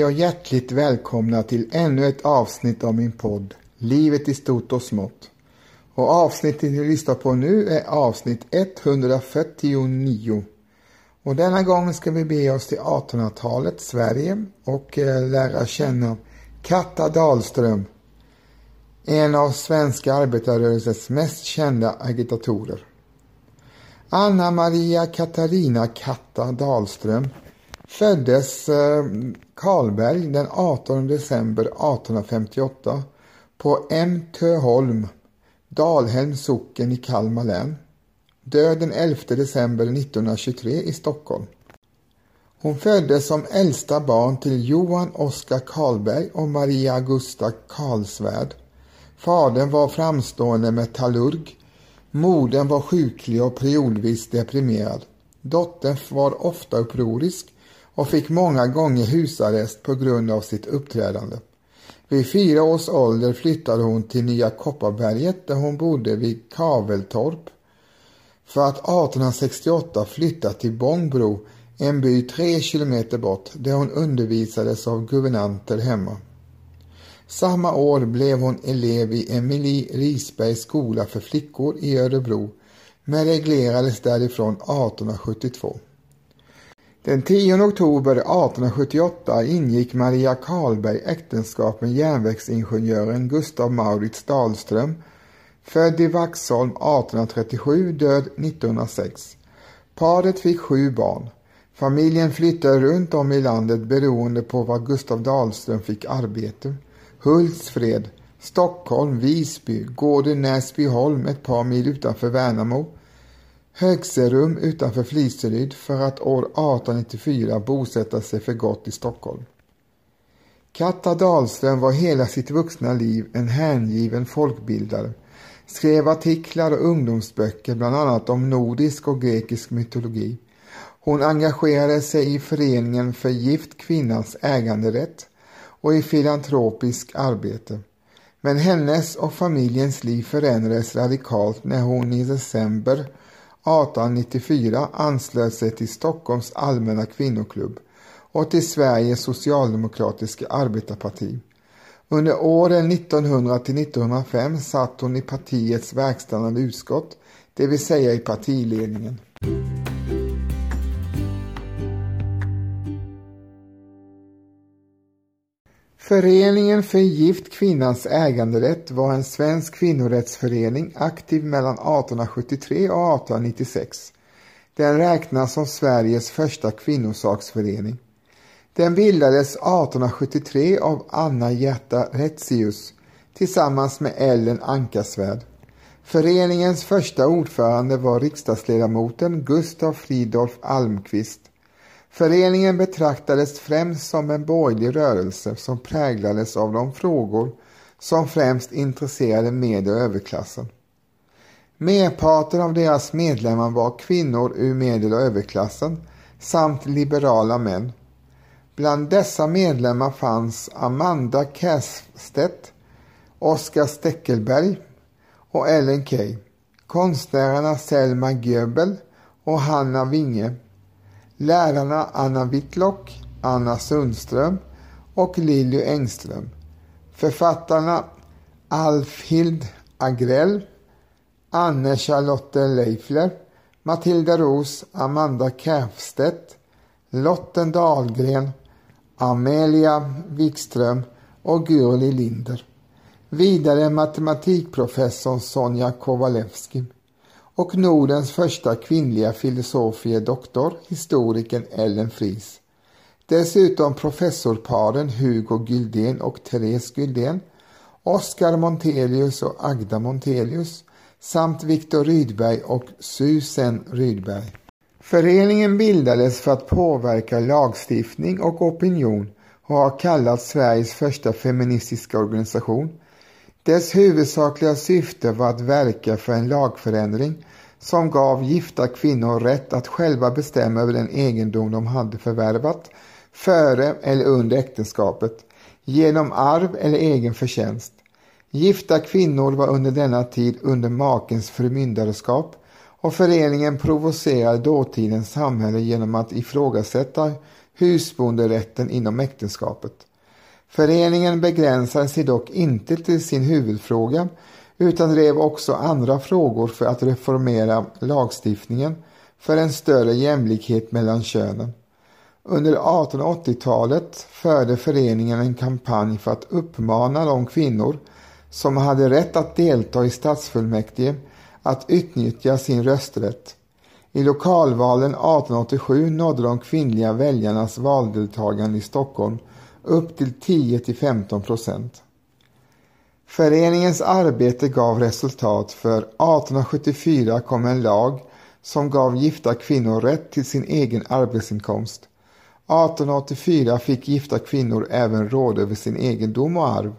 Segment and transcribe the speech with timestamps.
[0.00, 4.82] Hej och hjärtligt välkomna till ännu ett avsnitt av min podd Livet i stort och
[4.82, 5.30] smått.
[5.94, 10.44] Och avsnittet ni lyssnar på nu är avsnitt 149.
[11.22, 16.16] Och denna gång ska vi bege oss till 1800-talets Sverige och eh, lära känna
[16.62, 17.84] Katta Dahlström.
[19.04, 22.86] En av svenska arbetarrörelsens mest kända agitatorer.
[24.08, 27.28] Anna Maria Katarina Katta Dahlström
[27.90, 29.04] föddes eh,
[29.54, 33.02] Karlberg den 18 december 1858
[33.58, 35.08] på Emtöholm,
[35.68, 37.76] Dalhems socken i Kalmar län.
[38.44, 41.46] Död den 11 december 1923 i Stockholm.
[42.60, 48.54] Hon föddes som äldsta barn till Johan Oskar Karlberg och Maria Augusta Karlsvärd.
[49.16, 51.56] Fadern var framstående metallurg.
[52.10, 55.04] Modern var sjuklig och periodvis deprimerad.
[55.40, 57.54] Dottern var ofta upprorisk
[57.94, 61.36] och fick många gånger husarrest på grund av sitt uppträdande.
[62.08, 67.50] Vid fyra års ålder flyttade hon till Nya Kopparberget där hon bodde vid Kaveltorp
[68.46, 71.46] för att 1868 flytta till Bångbro,
[71.78, 76.16] en by tre kilometer bort där hon undervisades av guvernanter hemma.
[77.26, 82.50] Samma år blev hon elev i Emilie Risbergs skola för flickor i Örebro
[83.04, 85.78] men reglerades därifrån 1872.
[87.04, 94.94] Den 10 oktober 1878 ingick Maria Karlberg äktenskap med järnvägsingenjören Gustav Maurits Dahlström,
[95.62, 99.36] född i Vaxholm 1837, död 1906.
[99.94, 101.28] Paret fick sju barn.
[101.74, 106.74] Familjen flyttade runt om i landet beroende på var Gustav Dahlström fick arbete.
[107.18, 108.08] Hultsfred,
[108.40, 112.86] Stockholm, Visby, gården Näsbyholm ett par mil utanför Värnamo,
[113.72, 119.44] Högserum utanför Fliseryd för att år 1894 bosätta sig för gott i Stockholm.
[120.72, 125.10] Katta Dahlström var hela sitt vuxna liv en hängiven folkbildare,
[125.66, 130.38] skrev artiklar och ungdomsböcker bland annat om nordisk och grekisk mytologi.
[131.00, 135.26] Hon engagerade sig i Föreningen för gift kvinnans äganderätt
[135.56, 137.78] och i filantropisk arbete.
[138.40, 143.06] Men hennes och familjens liv förändrades radikalt när hon i december
[143.60, 147.78] 1894 anslöt sig till Stockholms allmänna kvinnoklubb
[148.32, 151.38] och till Sveriges socialdemokratiska arbetarparti.
[152.08, 157.16] Under åren 1900 till 1905 satt hon i partiets verkställande utskott,
[157.54, 159.18] det vill säga i partiledningen.
[166.10, 174.12] Föreningen för gift kvinnans äganderätt var en svensk kvinnorättsförening aktiv mellan 1873 och 1896.
[174.76, 177.98] Den räknas som Sveriges första kvinnosaksförening.
[178.72, 182.94] Den bildades 1873 av Anna Gerta Retzius
[183.34, 185.40] tillsammans med Ellen Ankarsvärd.
[186.02, 191.49] Föreningens första ordförande var riksdagsledamoten Gustav Fridolf Almqvist.
[192.10, 197.52] Föreningen betraktades främst som en borgerlig rörelse som präglades av de frågor
[197.98, 200.68] som främst intresserade med och överklassen.
[201.76, 206.02] Merparten av deras medlemmar var kvinnor ur medel och överklassen
[206.38, 207.92] samt liberala män.
[208.76, 212.72] Bland dessa medlemmar fanns Amanda Kästedt,
[213.38, 214.78] Oskar Steckelberg
[215.50, 216.36] och Ellen Key,
[216.86, 218.96] konstnärerna Selma Göbel
[219.44, 220.54] och Hanna Winge
[221.40, 224.58] lärarna Anna Whitlock, Anna Sundström
[225.14, 226.50] och Lilly Engström.
[227.12, 228.04] Författarna
[228.68, 229.66] Alfhild
[229.98, 230.66] Agrell,
[231.50, 233.30] Anne Charlotte Leifler,
[233.82, 236.56] Matilda Ros, Amanda Käfstedt,
[237.10, 238.50] Lotten Dahlgren,
[239.16, 241.02] Amelia Wikström
[241.42, 242.64] och Gurli Linder.
[243.28, 246.84] Vidare matematikprofessorn Sonja Kowalewski
[247.60, 252.60] och Nordens första kvinnliga filosofie doktor, historikern Ellen Fries.
[253.26, 257.40] Dessutom professorparen Hugo Gyldén och Therese Gyldén,
[258.02, 260.84] Oskar Montelius och Agda Montelius
[261.20, 264.56] samt Viktor Rydberg och Susan Rydberg.
[265.00, 269.30] Föreningen bildades för att påverka lagstiftning och opinion
[269.62, 272.99] och har kallats Sveriges första feministiska organisation
[273.62, 277.46] dess huvudsakliga syfte var att verka för en lagförändring
[277.78, 282.90] som gav gifta kvinnor rätt att själva bestämma över den egendom de hade förvärvat
[283.32, 285.44] före eller under äktenskapet,
[285.84, 287.92] genom arv eller egen förtjänst.
[288.50, 292.56] Gifta kvinnor var under denna tid under makens förmyndarskap
[293.00, 297.32] och föreningen provocerade dåtidens samhälle genom att ifrågasätta
[297.74, 299.92] husbonderätten inom äktenskapet.
[300.70, 304.28] Föreningen begränsade sig dock inte till sin huvudfråga
[304.78, 308.96] utan drev också andra frågor för att reformera lagstiftningen
[309.38, 311.72] för en större jämlikhet mellan könen.
[312.42, 317.98] Under 1880-talet förde föreningen en kampanj för att uppmana de kvinnor
[318.50, 321.14] som hade rätt att delta i stadsfullmäktige
[321.62, 323.56] att utnyttja sin rösträtt.
[324.12, 329.38] I lokalvalen 1887 nådde de kvinnliga väljarnas valdeltagande i Stockholm
[329.82, 332.02] upp till 10-15 procent.
[333.26, 338.20] Föreningens arbete gav resultat för 1874 kom en lag
[338.62, 342.08] som gav gifta kvinnor rätt till sin egen arbetsinkomst.
[342.70, 346.94] 1884 fick gifta kvinnor även råd över sin egendom och arv.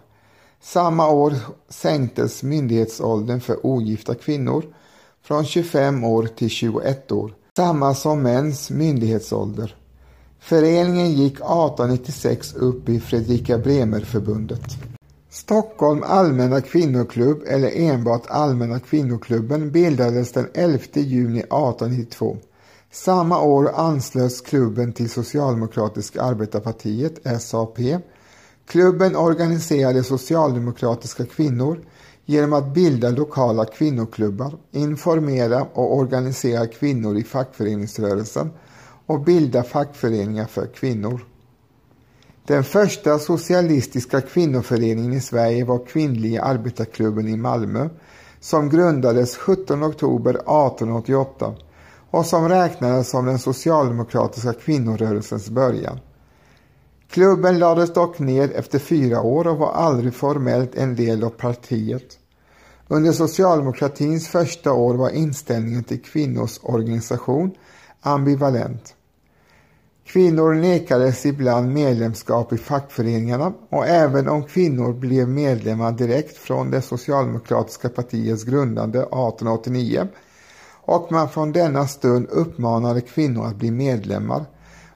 [0.62, 1.34] Samma år
[1.70, 4.64] sänktes myndighetsåldern för ogifta kvinnor
[5.24, 9.76] från 25 år till 21 år, samma som mäns myndighetsålder.
[10.44, 14.64] Föreningen gick 1896 upp i Fredrika Bremer-förbundet.
[15.30, 22.38] Stockholm allmänna kvinnoklubb eller enbart Allmänna kvinnoklubben bildades den 11 juni 1892.
[22.92, 27.78] Samma år anslöts klubben till Socialdemokratiska arbetarpartiet, SAP.
[28.68, 31.80] Klubben organiserade socialdemokratiska kvinnor
[32.26, 38.50] genom att bilda lokala kvinnoklubbar, informera och organisera kvinnor i fackföreningsrörelsen
[39.12, 41.26] och bilda fackföreningar för kvinnor.
[42.48, 47.90] Den första socialistiska kvinnoföreningen i Sverige var Kvinnliga arbetarklubben i Malmö
[48.40, 51.56] som grundades 17 oktober 1888
[52.12, 56.00] och som räknades som den socialdemokratiska kvinnorörelsens början.
[57.10, 62.18] Klubben lades dock ned efter fyra år och var aldrig formellt en del av partiet.
[62.88, 67.52] Under socialdemokratins första år var inställningen till kvinnors organisation
[68.02, 68.96] ambivalent.
[70.06, 76.82] Kvinnor nekades ibland medlemskap i fackföreningarna och även om kvinnor blev medlemmar direkt från det
[76.82, 80.08] socialdemokratiska partiets grundande 1889
[80.86, 84.46] och man från denna stund uppmanade kvinnor att bli medlemmar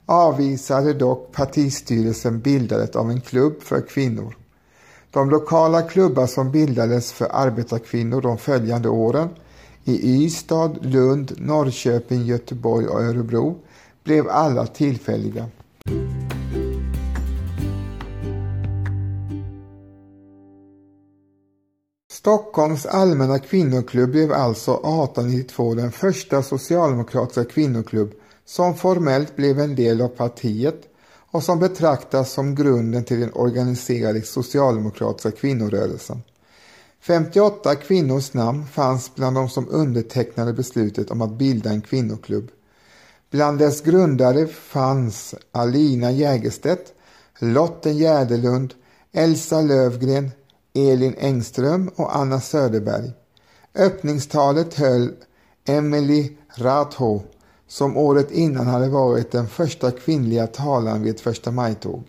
[0.05, 4.35] avvisade dock partistyrelsen bildandet av en klubb för kvinnor.
[5.11, 9.29] De lokala klubbar som bildades för arbetarkvinnor de följande åren
[9.83, 13.59] i Ystad, Lund, Norrköping, Göteborg och Örebro
[14.05, 15.49] blev alla tillfälliga.
[22.11, 28.11] Stockholms allmänna kvinnoklubb blev alltså 1892 den första socialdemokratiska kvinnoklubb
[28.45, 30.81] som formellt blev en del av partiet
[31.31, 36.21] och som betraktas som grunden till den organiserade socialdemokratiska kvinnorörelsen.
[37.01, 42.51] 58 kvinnors namn fanns bland de som undertecknade beslutet om att bilda en kvinnoklubb.
[43.35, 46.93] Bland dess grundare fanns Alina Jägerstedt,
[47.39, 48.73] Lotten Jäderlund,
[49.11, 50.31] Elsa Lövgren,
[50.73, 53.11] Elin Engström och Anna Söderberg.
[53.75, 55.11] Öppningstalet höll
[55.67, 57.21] Emily Ratho
[57.67, 62.03] som året innan hade varit den första kvinnliga talaren vid ett första majtåg.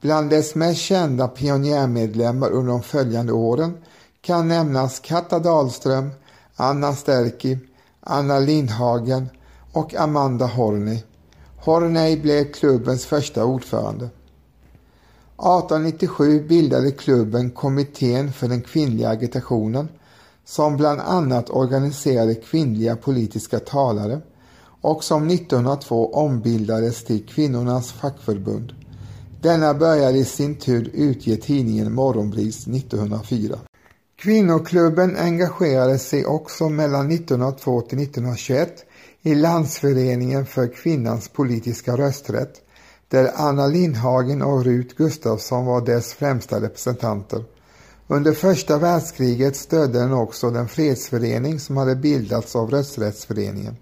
[0.00, 3.78] Bland dess mest kända pionjärmedlemmar under de följande åren
[4.20, 6.10] kan nämnas Katta Dahlström,
[6.56, 7.58] Anna Sterki,
[8.00, 9.28] Anna Lindhagen
[9.72, 10.98] och Amanda Horney.
[11.56, 14.04] Horney blev klubbens första ordförande.
[14.04, 19.88] 1897 bildade klubben Kommittén för den kvinnliga agitationen
[20.44, 24.20] som bland annat organiserade kvinnliga politiska talare
[24.80, 28.72] och som 1902 ombildades till Kvinnornas fackförbund.
[29.40, 33.58] Denna började i sin tur utge tidningen Morgonbris 1904.
[34.22, 38.84] Kvinnoklubben engagerade sig också mellan 1902 till 1921
[39.22, 42.60] i Landsföreningen för kvinnans politiska rösträtt
[43.08, 47.44] där Anna Lindhagen och Rut Gustafsson var dess främsta representanter.
[48.06, 53.76] Under första världskriget stödde den också den fredsförening som hade bildats av Rösträttsföreningen.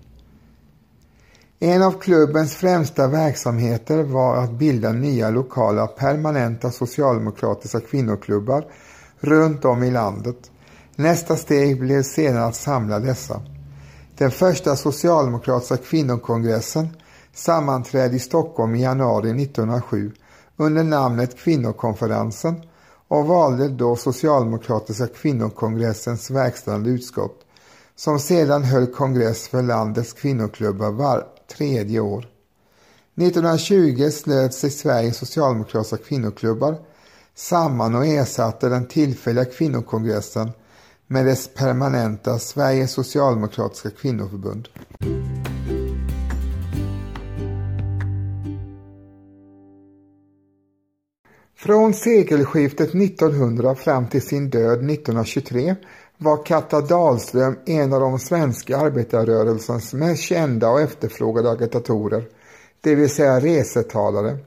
[1.59, 8.65] En av klubbens främsta verksamheter var att bilda nya lokala permanenta socialdemokratiska kvinnoklubbar
[9.21, 10.51] runt om i landet.
[10.97, 13.43] Nästa steg blev sedan att samla dessa.
[14.19, 16.89] Den första socialdemokratiska kvinnokongressen
[17.35, 20.13] sammanträdde i Stockholm i januari 1907
[20.57, 22.63] under namnet Kvinnokonferensen
[23.09, 27.47] och valde då Socialdemokratiska kvinnokongressens verkställande utskott
[27.97, 32.27] som sedan höll kongress för landets kvinnoklubbar var tredje år.
[33.17, 36.77] 1920 slöt sig Sveriges socialdemokratiska kvinnoklubbar
[37.35, 40.51] samman och ersatte den tillfälliga kvinnokongressen
[41.07, 44.69] med dess permanenta Sveriges socialdemokratiska kvinnoförbund.
[51.57, 55.77] Från sekelskiftet 1900 fram till sin död 1923
[56.19, 62.29] var Katta Dahlström en av de svenska arbetarrörelsens mest kända och efterfrågade agitatorer,
[62.81, 64.39] det vill säga resetalare.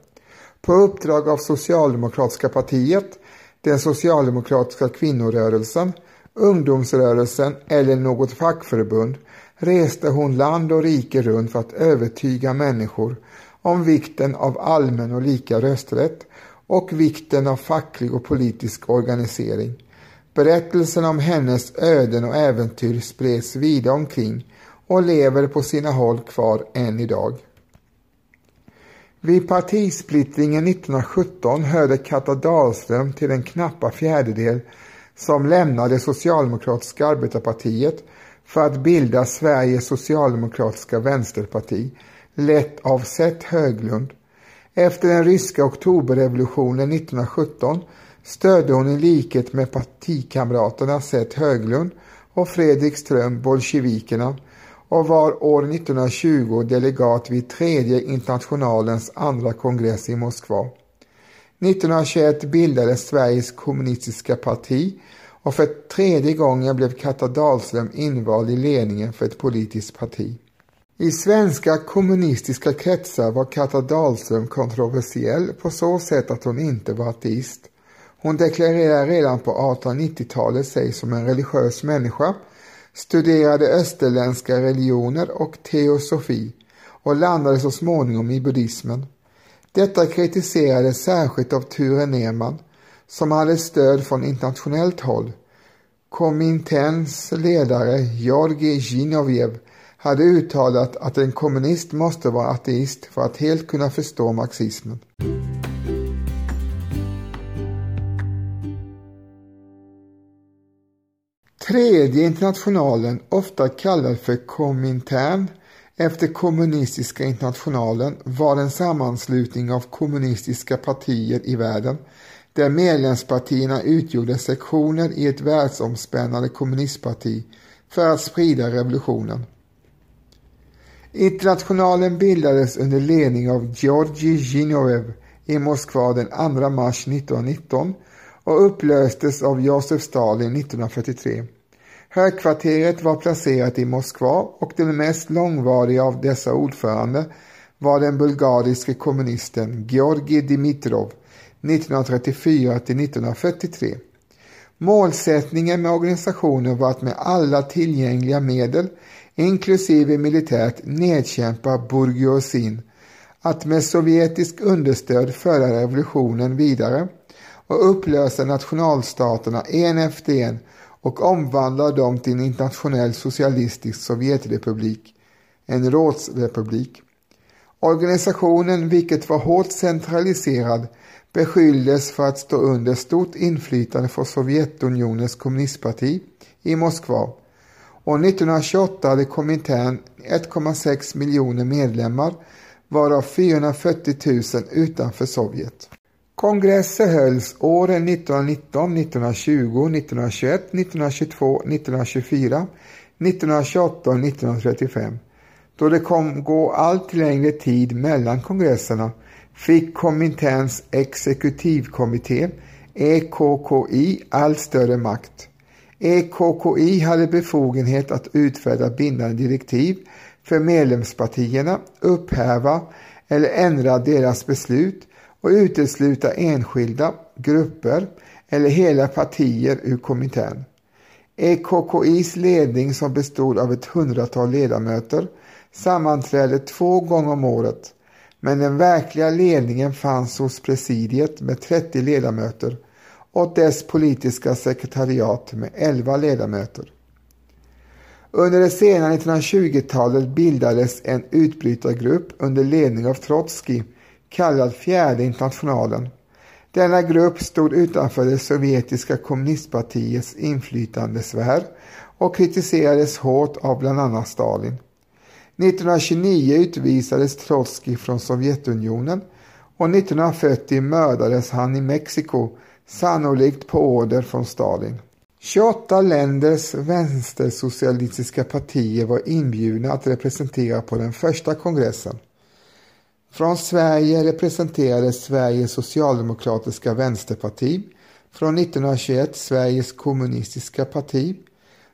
[0.64, 3.18] På uppdrag av Socialdemokratiska partiet,
[3.60, 5.92] den socialdemokratiska kvinnorörelsen,
[6.34, 9.16] ungdomsrörelsen eller något fackförbund
[9.56, 13.16] reste hon land och rike runt för att övertyga människor
[13.62, 16.26] om vikten av allmän och lika rösträtt
[16.66, 19.82] och vikten av facklig och politisk organisering.
[20.34, 24.54] Berättelsen om hennes öden och äventyr spreds vida omkring
[24.86, 27.34] och lever på sina håll kvar än idag.
[29.26, 34.60] Vid partisplittringen 1917 hörde Katta Dahlström till den knappa fjärdedel
[35.16, 38.04] som lämnade Socialdemokratiska arbetarpartiet
[38.44, 41.90] för att bilda Sveriges socialdemokratiska vänsterparti,
[42.34, 44.12] lett av Seth Höglund.
[44.74, 47.80] Efter den ryska oktoberrevolutionen 1917
[48.22, 51.90] stödde hon i likhet med partikamraterna Seth Höglund
[52.34, 54.36] och Fredrik Ström bolsjevikerna
[54.94, 60.66] och var år 1920 delegat vid tredje internationalens andra kongress i Moskva.
[61.60, 64.98] 1921 bildades Sveriges kommunistiska parti
[65.42, 70.38] och för tredje gången blev Katta Dahlström invald i ledningen för ett politiskt parti.
[70.98, 77.08] I svenska kommunistiska kretsar var Katta Dahlström kontroversiell på så sätt att hon inte var
[77.08, 77.60] ateist.
[78.20, 82.34] Hon deklarerade redan på 1890-talet sig som en religiös människa,
[82.94, 86.52] studerade österländska religioner och teosofi
[86.86, 89.06] och landade så småningom i buddhismen.
[89.72, 92.58] Detta kritiserades särskilt av Ture Nerman
[93.08, 95.32] som hade stöd från internationellt håll.
[96.08, 99.58] Komintens ledare Georgij Zinovjev
[99.96, 104.98] hade uttalat att en kommunist måste vara ateist för att helt kunna förstå marxismen.
[111.66, 115.50] Tredje internationalen, ofta kallad för Komintern,
[115.96, 121.98] efter kommunistiska internationalen var en sammanslutning av kommunistiska partier i världen
[122.52, 127.44] där medlemspartierna utgjorde sektioner i ett världsomspännande kommunistparti
[127.88, 129.46] för att sprida revolutionen.
[131.12, 135.12] Internationalen bildades under ledning av Georgij Zhinoev
[135.44, 137.94] i Moskva den 2 mars 1919
[138.44, 141.44] och upplöstes av Josef Stalin 1943.
[142.14, 147.24] Högkvarteret var placerat i Moskva och den mest långvariga av dessa ordförande
[147.78, 151.12] var den bulgariske kommunisten Georgij Dimitrov
[151.62, 153.96] 1934 till 1943.
[154.78, 158.88] Målsättningen med organisationen var att med alla tillgängliga medel,
[159.34, 162.82] inklusive militärt, nedkämpa bourgeoisin,
[163.40, 167.08] att med sovjetisk understöd föra revolutionen vidare
[167.66, 170.58] och upplösa nationalstaterna en efter en
[171.04, 175.14] och omvandla dem till en internationell socialistisk Sovjetrepublik,
[175.66, 177.02] en rådsrepublik.
[177.80, 180.86] Organisationen, vilket var hårt centraliserad,
[181.32, 186.20] beskylldes för att stå under stort inflytande från Sovjetunionens kommunistparti
[186.62, 187.28] i Moskva.
[188.04, 189.98] År 1928 hade Komintern
[190.30, 192.34] 1,6 miljoner medlemmar
[192.88, 194.16] varav 440
[194.54, 195.88] 000 utanför Sovjet.
[196.34, 202.66] Kongresser hölls åren 1919, 1920, 1921, 1922, 1924,
[203.18, 205.18] 1928 och 1935.
[205.76, 209.10] Då det kom gå allt längre tid mellan kongresserna
[209.54, 212.48] fick Kominterns exekutivkommitté,
[212.94, 215.48] EKKI, allt större makt.
[215.98, 219.98] EKKI hade befogenhet att utfärda bindande direktiv
[220.42, 222.80] för medlemspartierna, upphäva
[223.28, 225.08] eller ändra deras beslut
[225.44, 228.06] och utesluta enskilda, grupper
[228.48, 230.64] eller hela partier ur kommittén.
[231.36, 235.28] EKKIs ledning som bestod av ett hundratal ledamöter
[235.72, 237.94] sammanträdde två gånger om året
[238.40, 242.76] men den verkliga ledningen fanns hos presidiet med 30 ledamöter
[243.32, 246.92] och dess politiska sekretariat med 11 ledamöter.
[248.30, 253.84] Under det sena 1920-talet bildades en utbrytargrupp under ledning av Trotskij
[254.34, 256.08] kallad Fjärde internationalen.
[256.70, 261.62] Denna grupp stod utanför det sovjetiska kommunistpartiets inflytandesfär
[262.18, 264.76] och kritiserades hårt av bland annat Stalin.
[265.56, 269.20] 1929 utvisades Trotskij från Sovjetunionen
[269.76, 272.50] och 1940 mördades han i Mexiko,
[272.86, 274.98] sannolikt på order från Stalin.
[275.40, 282.18] 28 länders vänstersocialistiska partier var inbjudna att representera på den första kongressen.
[283.34, 287.82] Från Sverige representerades Sveriges socialdemokratiska vänsterparti,
[288.30, 291.36] från 1921 Sveriges kommunistiska parti,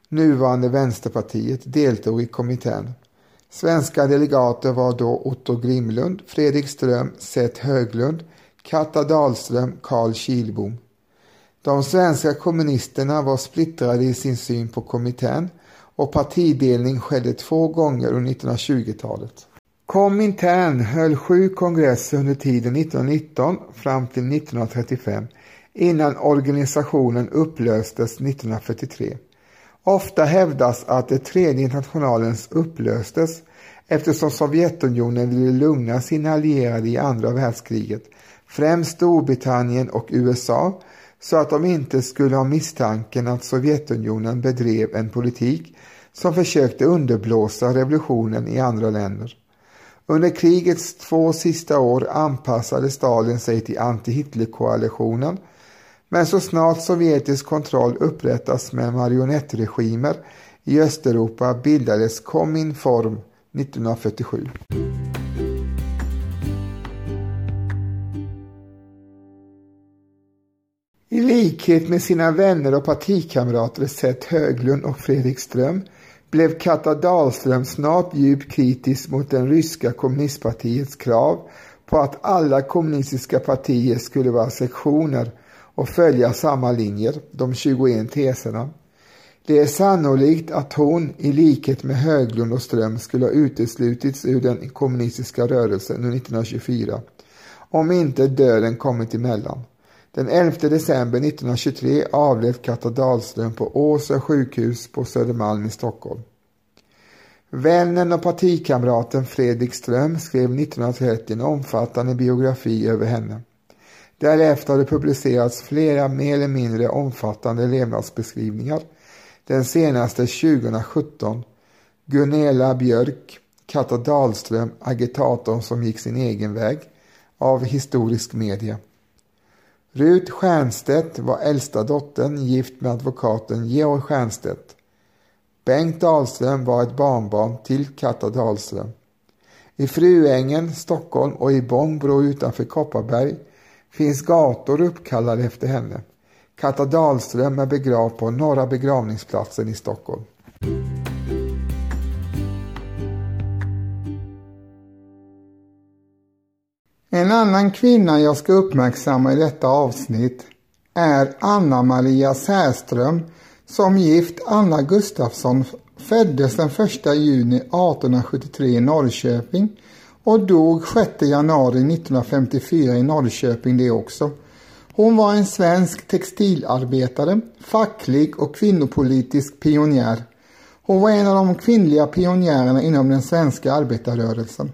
[0.08, 2.92] nuvarande Vänsterpartiet, deltog i kommittén.
[3.50, 8.24] Svenska delegater var då Otto Grimlund, Fredrik Ström, Seth Höglund,
[8.62, 10.78] Katta Dahlström, Carl Kilbom.
[11.62, 15.50] De svenska kommunisterna var splittrade i sin syn på kommittén
[15.96, 19.46] och partidelning skedde två gånger under 1920-talet.
[19.90, 25.26] Komintern höll sju kongresser under tiden 1919 fram till 1935
[25.74, 29.16] innan organisationen upplöstes 1943.
[29.84, 33.42] Ofta hävdas att det tredje internationalens upplöstes
[33.88, 38.02] eftersom Sovjetunionen ville lugna sina allierade i andra världskriget,
[38.46, 40.80] främst Storbritannien och USA,
[41.20, 45.76] så att de inte skulle ha misstanken att Sovjetunionen bedrev en politik
[46.12, 49.39] som försökte underblåsa revolutionen i andra länder.
[50.10, 55.38] Under krigets två sista år anpassade Stalin sig till anti-Hitler-koalitionen
[56.08, 60.16] men så snart sovjetisk kontroll upprättas med marionettregimer
[60.64, 63.18] i Östeuropa bildades Kominform
[63.58, 64.48] 1947.
[71.08, 75.82] I likhet med sina vänner och partikamrater Seth Höglund och Fredrik Ström
[76.30, 81.40] blev Katta Dahlström snart djupt kritisk mot den ryska kommunistpartiets krav
[81.86, 85.30] på att alla kommunistiska partier skulle vara sektioner
[85.74, 88.70] och följa samma linjer, de 21 teserna.
[89.46, 94.40] Det är sannolikt att hon, i likhet med Höglund och Ström, skulle ha uteslutits ur
[94.40, 97.00] den kommunistiska rörelsen under 1924,
[97.70, 99.62] om inte döden kommit emellan.
[100.12, 106.20] Den 11 december 1923 avled Katta Dahlström på Åsö sjukhus på Södermalm i Stockholm.
[107.50, 113.40] Vännen och partikamraten Fredrik Ström skrev 1930 en omfattande biografi över henne.
[114.18, 118.80] Därefter har det publicerats flera mer eller mindre omfattande levnadsbeskrivningar.
[119.44, 121.44] Den senaste 2017.
[122.06, 126.78] Gunilla Björk, Katta Dahlström, agitatorn som gick sin egen väg,
[127.38, 128.76] av Historisk Media.
[129.92, 134.76] Rut Stiernstedt var äldsta dottern, gift med advokaten Georg Stiernstedt.
[135.64, 138.92] Bengt Dahlström var ett barnbarn till Katta Dahlström.
[139.76, 143.36] I Fruängen, Stockholm och i Bångbro utanför Kopparberg
[143.90, 146.00] finns gator uppkallade efter henne.
[146.54, 150.22] Katta Dahlström är begravd på Norra begravningsplatsen i Stockholm.
[157.12, 160.44] En annan kvinna jag ska uppmärksamma i detta avsnitt
[160.94, 163.22] är Anna Maria Särström
[163.66, 165.64] som gift Anna Gustafsson
[165.96, 169.68] föddes den 1 juni 1873 i Norrköping
[170.24, 174.30] och dog 6 januari 1954 i Norrköping det också.
[174.92, 180.22] Hon var en svensk textilarbetare, facklig och kvinnopolitisk pionjär.
[180.82, 184.72] Hon var en av de kvinnliga pionjärerna inom den svenska arbetarrörelsen.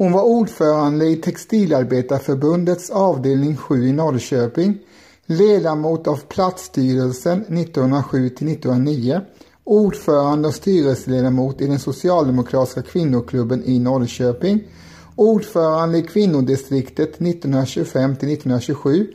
[0.00, 4.78] Hon var ordförande i Textilarbetarförbundets avdelning 7 i Norrköping,
[5.26, 9.20] ledamot av platsstyrelsen 1907-1909,
[9.64, 14.60] ordförande och styrelseledamot i den socialdemokratiska kvinnoklubben i Norrköping,
[15.16, 19.06] ordförande i kvinnodistriktet 1925-1927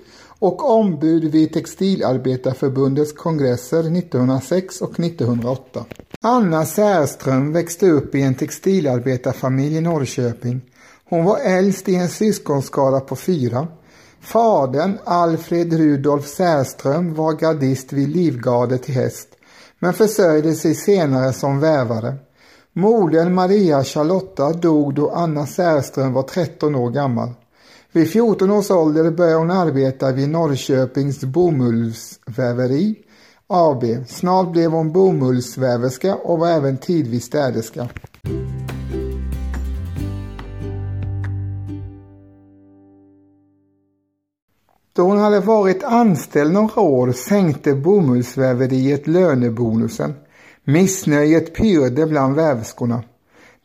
[0.46, 5.86] och ombud vid Textilarbetarförbundets kongresser 1906 och 1908.
[6.22, 10.62] Anna Särström växte upp i en textilarbetarfamilj i Norrköping.
[11.10, 13.68] Hon var äldst i en syskonskara på fyra.
[14.22, 19.28] Fadern, Alfred Rudolf Särström, var gardist vid Livgardet till häst,
[19.80, 22.16] men försörjde sig senare som vävare.
[22.74, 27.30] Modern Maria Charlotta dog då Anna Särström var 13 år gammal.
[27.96, 32.96] Vid 14 års ålder började hon arbeta vid Norrköpings bomullsväveri
[33.48, 33.84] AB.
[34.08, 37.88] Snart blev hon bomullsväverska och var även tidvis städerska.
[44.94, 50.14] Då hon hade varit anställd några år sänkte bomullsväveriet lönebonusen.
[50.64, 53.04] Missnöjet pyrde bland väverskorna.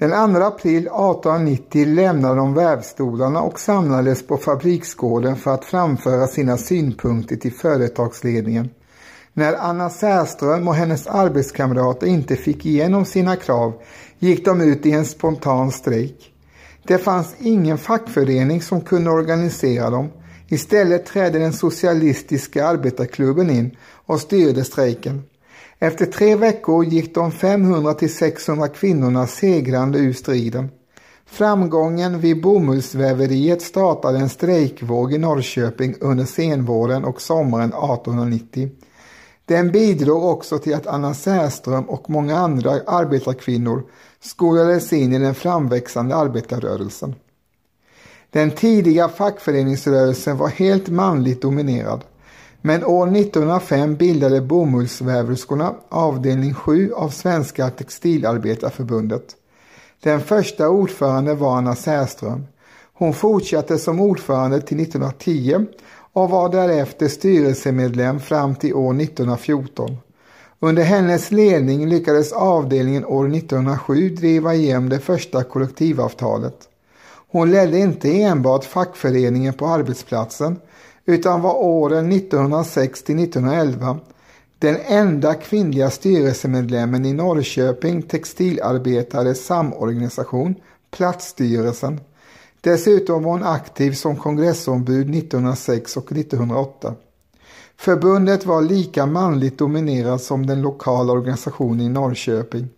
[0.00, 6.56] Den 2 april 1890 lämnade de vävstolarna och samlades på fabriksgården för att framföra sina
[6.56, 8.70] synpunkter till företagsledningen.
[9.32, 13.72] När Anna Särström och hennes arbetskamrater inte fick igenom sina krav
[14.18, 16.32] gick de ut i en spontan strejk.
[16.82, 20.08] Det fanns ingen fackförening som kunde organisera dem.
[20.48, 25.22] Istället trädde den socialistiska arbetarklubben in och styrde strejken.
[25.82, 30.68] Efter tre veckor gick de 500 till 600 kvinnorna segrande ur striden.
[31.26, 38.70] Framgången vid bomullsväveriet startade en strejkvåg i Norrköping under senvåren och sommaren 1890.
[39.44, 43.82] Den bidrog också till att Anna Särström och många andra arbetarkvinnor
[44.20, 47.14] skolades in i den framväxande arbetarrörelsen.
[48.30, 52.04] Den tidiga fackföreningsrörelsen var helt manligt dominerad.
[52.62, 59.36] Men år 1905 bildade bomullsväverskorna avdelning 7 av Svenska textilarbetarförbundet.
[60.02, 62.46] Den första ordföranden var Anna Särström.
[62.92, 65.66] Hon fortsatte som ordförande till 1910
[66.12, 69.96] och var därefter styrelsemedlem fram till år 1914.
[70.60, 76.56] Under hennes ledning lyckades avdelningen år 1907 driva igenom det första kollektivavtalet.
[77.32, 80.56] Hon ledde inte enbart fackföreningen på arbetsplatsen
[81.10, 83.98] utan var åren 1906 till 1911
[84.60, 90.54] den enda kvinnliga styrelsemedlemmen i Norrköping textilarbetares samorganisation,
[90.90, 92.00] Platsstyrelsen.
[92.60, 96.94] Dessutom var hon aktiv som kongressombud 1906 och 1908.
[97.76, 102.68] Förbundet var lika manligt dominerat som den lokala organisationen i Norrköping.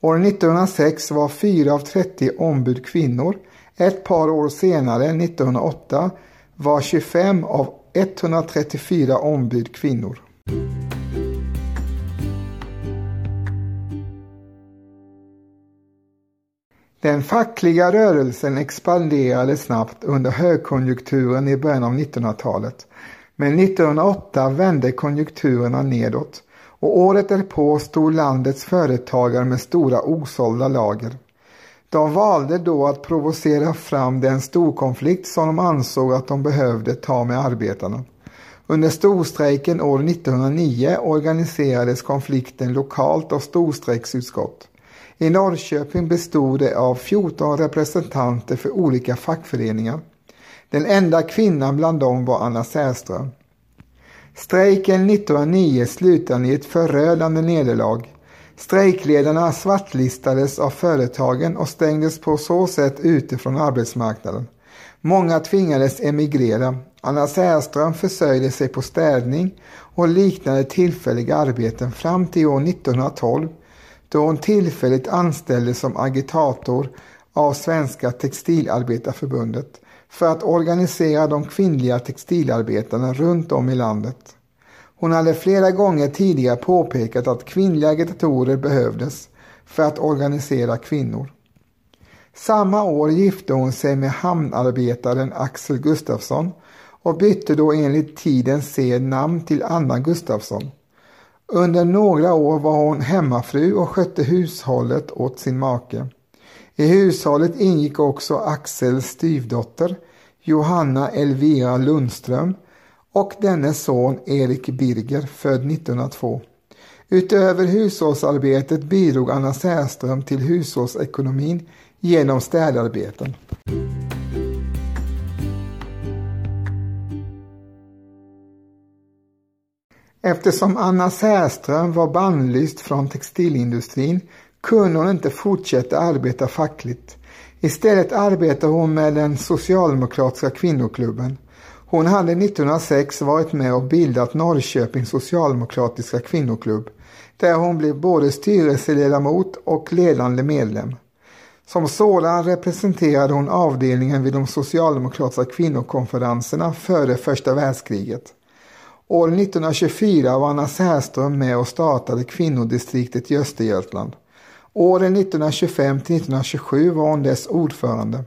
[0.00, 3.36] År 1906 var 4 av 30 ombud kvinnor.
[3.76, 6.10] Ett par år senare, 1908,
[6.56, 10.18] var 25 av 134 ombud kvinnor.
[17.00, 22.86] Den fackliga rörelsen expanderade snabbt under högkonjunkturen i början av 1900-talet.
[23.36, 31.16] Men 1908 vände konjunkturerna nedåt och året därpå stod landets företagare med stora osålda lager.
[31.94, 37.24] De valde då att provocera fram den storkonflikt som de ansåg att de behövde ta
[37.24, 38.04] med arbetarna.
[38.66, 44.68] Under storstrejken år 1909 organiserades konflikten lokalt av storstrejksutskott.
[45.18, 50.00] I Norrköping bestod det av 14 representanter för olika fackföreningar.
[50.70, 53.28] Den enda kvinnan bland dem var Anna Särström.
[54.34, 58.02] Strejken 1909 slutade i ett förödande nederlag.
[58.56, 64.48] Strejkledarna svartlistades av företagen och stängdes på så sätt ute från arbetsmarknaden.
[65.00, 66.76] Många tvingades emigrera.
[67.00, 73.48] Anna Särström försörjde sig på städning och liknande tillfälliga arbeten fram till år 1912
[74.08, 76.90] då hon tillfälligt anställdes som agitator
[77.32, 84.36] av Svenska textilarbetarförbundet för att organisera de kvinnliga textilarbetarna runt om i landet.
[85.04, 89.28] Hon hade flera gånger tidigare påpekat att kvinnliga agitatorer behövdes
[89.64, 91.32] för att organisera kvinnor.
[92.34, 96.52] Samma år gifte hon sig med hamnarbetaren Axel Gustafsson
[97.02, 100.70] och bytte då enligt tidens sed namn till Anna Gustafsson.
[101.46, 106.06] Under några år var hon hemmafru och skötte hushållet åt sin make.
[106.76, 109.96] I hushållet ingick också Axels styvdotter
[110.42, 112.54] Johanna Elvira Lundström
[113.14, 116.40] och dennes son Erik Birger född 1902.
[117.08, 121.68] Utöver hushållsarbetet bidrog Anna Särström till hushållsekonomin
[122.00, 123.34] genom städarbeten.
[130.22, 134.20] Eftersom Anna Särström var bannlyst från textilindustrin
[134.60, 137.16] kunde hon inte fortsätta arbeta fackligt.
[137.60, 141.36] Istället arbetade hon med den socialdemokratiska kvinnoklubben.
[141.86, 146.90] Hon hade 1906 varit med och bildat Norrköpings socialdemokratiska kvinnoklubb
[147.36, 150.96] där hon blev både styrelseledamot och ledande medlem.
[151.66, 158.34] Som sådan representerade hon avdelningen vid de socialdemokratiska kvinnokonferenserna före första världskriget.
[159.08, 164.16] År 1924 var Anna Särström med och startade kvinnodistriktet i Östergötland.
[164.72, 168.24] Åren 1925 till 1927 var hon dess ordförande.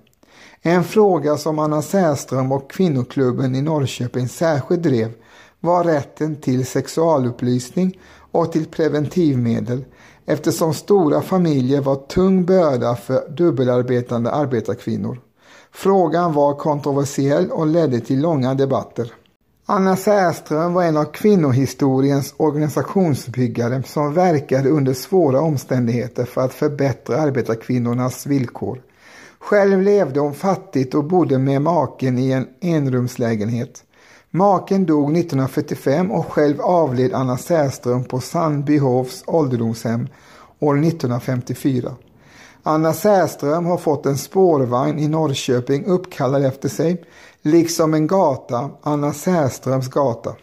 [0.67, 5.11] En fråga som Anna Särström och kvinnoklubben i Norrköping särskilt drev
[5.59, 7.99] var rätten till sexualupplysning
[8.31, 9.85] och till preventivmedel
[10.25, 15.19] eftersom stora familjer var tung börda för dubbelarbetande arbetarkvinnor.
[15.71, 19.13] Frågan var kontroversiell och ledde till långa debatter.
[19.65, 27.17] Anna Särström var en av kvinnohistoriens organisationsbyggare som verkade under svåra omständigheter för att förbättra
[27.21, 28.81] arbetarkvinnornas villkor.
[29.47, 33.83] Själv levde hon fattigt och bodde med maken i en enrumslägenhet.
[34.31, 40.07] Maken dog 1945 och själv avled Anna Särström på Sandbyhovs ålderdomshem
[40.59, 41.95] år 1954.
[42.63, 47.03] Anna Särström har fått en spårvagn i Norrköping uppkallad efter sig
[47.41, 50.35] liksom en gata, Anna Särströms gata.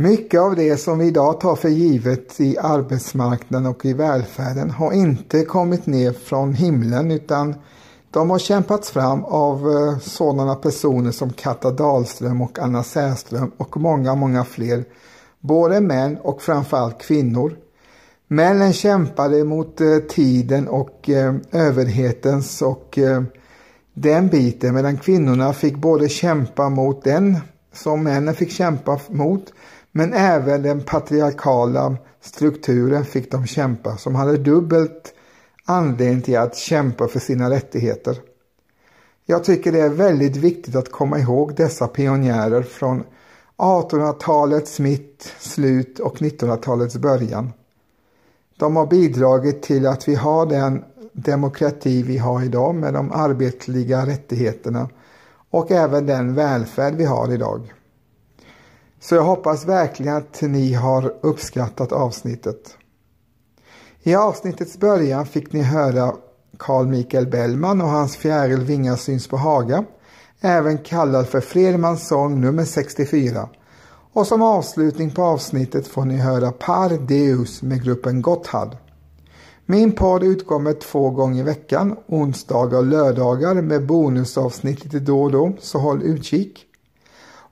[0.00, 4.92] Mycket av det som vi idag tar för givet i arbetsmarknaden och i välfärden har
[4.92, 7.54] inte kommit ner från himlen utan
[8.10, 13.76] de har kämpats fram av eh, sådana personer som Katta Dahlström och Anna Särström och
[13.76, 14.84] många, många fler.
[15.40, 17.56] Både män och framförallt kvinnor.
[18.28, 22.98] Männen kämpade mot eh, tiden och eh, överhetens och
[23.94, 27.36] den biten medan kvinnorna fick både kämpa mot den
[27.72, 29.52] som männen fick kämpa mot
[29.92, 35.14] men även den patriarkala strukturen fick de kämpa som hade dubbelt
[35.64, 38.18] anledning till att kämpa för sina rättigheter.
[39.26, 43.04] Jag tycker det är väldigt viktigt att komma ihåg dessa pionjärer från
[43.56, 47.52] 1800-talets mitt, slut och 1900-talets början.
[48.56, 54.06] De har bidragit till att vi har den demokrati vi har idag med de arbetliga
[54.06, 54.88] rättigheterna
[55.50, 57.72] och även den välfärd vi har idag.
[59.00, 62.76] Så jag hoppas verkligen att ni har uppskattat avsnittet.
[64.02, 66.12] I avsnittets början fick ni höra
[66.58, 69.84] Carl Michael Bellman och hans fjäril Vingar syns på Haga,
[70.40, 73.48] även kallad för Fredmans sång nummer 64.
[74.12, 78.76] Och som avslutning på avsnittet får ni höra Par Deus med gruppen Gotthard.
[79.66, 85.32] Min podd utkommer två gånger i veckan, onsdagar och lördagar med bonusavsnitt lite då och
[85.32, 86.66] då, så håll utkik.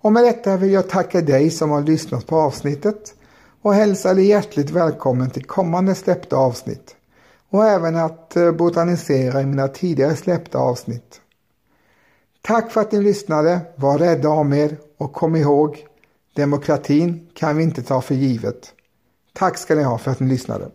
[0.08, 3.14] Och med detta vill jag tacka dig som har lyssnat på avsnittet
[3.62, 6.96] och hälsa dig hjärtligt välkommen till kommande släppta avsnitt
[7.50, 11.20] och även att eh, botanisera i mina tidigare släppta avsnitt.
[12.42, 15.86] Tack för att ni lyssnade, var rädda om er och kom ihåg,
[16.36, 18.72] demokratin kan vi inte ta för givet.
[19.32, 20.70] Tack ska ni ha för att ni lyssnade.